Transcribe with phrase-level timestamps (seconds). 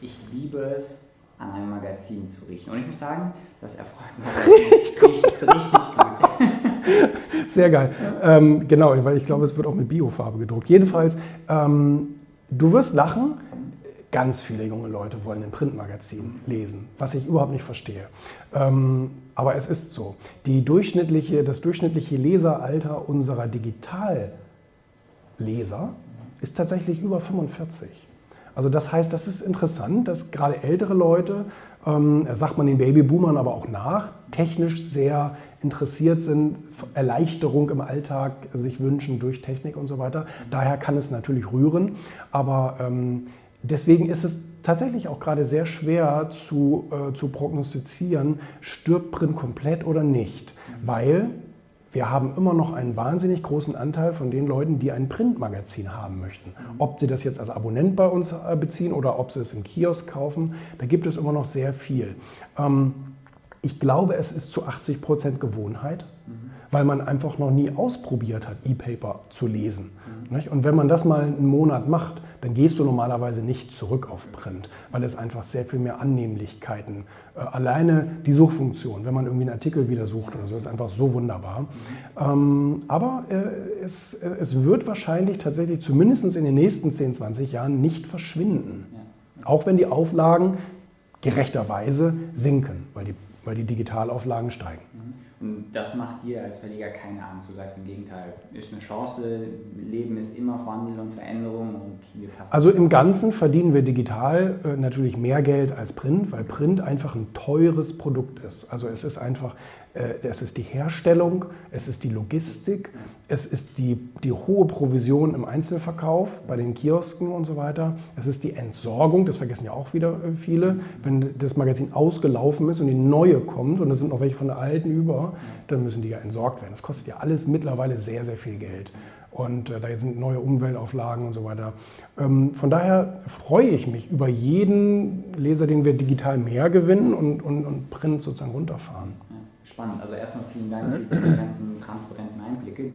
[0.00, 1.00] ich liebe es,
[1.38, 2.72] an einem Magazin zu riechen.
[2.72, 6.18] Und ich muss sagen, das erfreut mich riecht richtig gut.
[7.50, 7.94] Sehr geil.
[8.22, 10.68] Ähm, genau, weil ich glaube, es wird auch mit Biofarbe gedruckt.
[10.68, 11.16] Jedenfalls,
[11.48, 12.16] ähm,
[12.50, 13.34] du wirst lachen.
[14.10, 18.08] Ganz viele junge Leute wollen ein Printmagazin lesen, was ich überhaupt nicht verstehe.
[18.54, 20.16] Ähm, aber es ist so.
[20.46, 24.32] Die durchschnittliche, das durchschnittliche Leseralter unserer Digitalleser
[26.40, 27.90] ist tatsächlich über 45.
[28.58, 31.44] Also das heißt, das ist interessant, dass gerade ältere Leute,
[31.86, 36.56] ähm, sagt man den Babyboomern aber auch nach, technisch sehr interessiert sind,
[36.92, 40.26] Erleichterung im Alltag sich wünschen durch Technik und so weiter.
[40.50, 41.92] Daher kann es natürlich rühren,
[42.32, 43.28] aber ähm,
[43.62, 49.86] deswegen ist es tatsächlich auch gerade sehr schwer zu, äh, zu prognostizieren, stirbt Print komplett
[49.86, 50.52] oder nicht,
[50.84, 51.30] weil
[51.92, 56.20] wir haben immer noch einen wahnsinnig großen Anteil von den Leuten, die ein Printmagazin haben
[56.20, 56.52] möchten.
[56.78, 59.64] Ob sie das jetzt als Abonnent bei uns äh, beziehen oder ob sie es im
[59.64, 62.16] Kiosk kaufen, da gibt es immer noch sehr viel.
[62.58, 62.94] Ähm,
[63.62, 66.04] ich glaube, es ist zu 80 Prozent Gewohnheit,
[66.70, 69.90] weil man einfach noch nie ausprobiert hat, E-Paper zu lesen.
[70.30, 70.52] Mhm.
[70.52, 74.30] Und wenn man das mal einen Monat macht, dann gehst du normalerweise nicht zurück auf
[74.32, 79.44] Print, weil es einfach sehr viel mehr Annehmlichkeiten, äh, alleine die Suchfunktion, wenn man irgendwie
[79.44, 81.66] einen Artikel wieder sucht oder so, ist einfach so wunderbar.
[82.18, 87.52] Ähm, aber äh, es, äh, es wird wahrscheinlich tatsächlich zumindest in den nächsten 10, 20
[87.52, 88.86] Jahren nicht verschwinden.
[89.44, 90.58] Auch wenn die Auflagen
[91.20, 93.14] gerechterweise sinken, weil die,
[93.48, 94.82] weil die Digitalauflagen steigen.
[94.92, 95.14] Mhm.
[95.40, 97.48] Und das macht dir als Verleger keine Angst.
[97.48, 99.40] Du sagst im Gegenteil, ist eine Chance,
[99.76, 102.52] Leben ist immer Wandel und Veränderung und wir passen.
[102.52, 107.14] Also im Ganzen verdienen wir digital äh, natürlich mehr Geld als Print, weil Print einfach
[107.14, 108.70] ein teures Produkt ist.
[108.72, 109.54] Also es ist einfach,
[109.94, 112.90] es ist die Herstellung, es ist die Logistik,
[113.26, 117.96] es ist die, die hohe Provision im Einzelverkauf bei den Kiosken und so weiter.
[118.16, 120.80] Es ist die Entsorgung, das vergessen ja auch wieder äh, viele.
[121.02, 124.46] Wenn das Magazin ausgelaufen ist und die neue kommt und es sind noch welche von
[124.46, 125.34] der alten über,
[125.66, 126.72] dann müssen die ja entsorgt werden.
[126.72, 128.92] Das kostet ja alles mittlerweile sehr, sehr viel Geld.
[129.30, 131.74] Und äh, da sind neue Umweltauflagen und so weiter.
[132.18, 137.42] Ähm, von daher freue ich mich über jeden Leser, den wir digital mehr gewinnen und,
[137.42, 139.12] und, und Print sozusagen runterfahren.
[139.68, 140.00] Spannend.
[140.00, 142.94] Also erstmal vielen Dank für die ganzen transparenten Einblicke.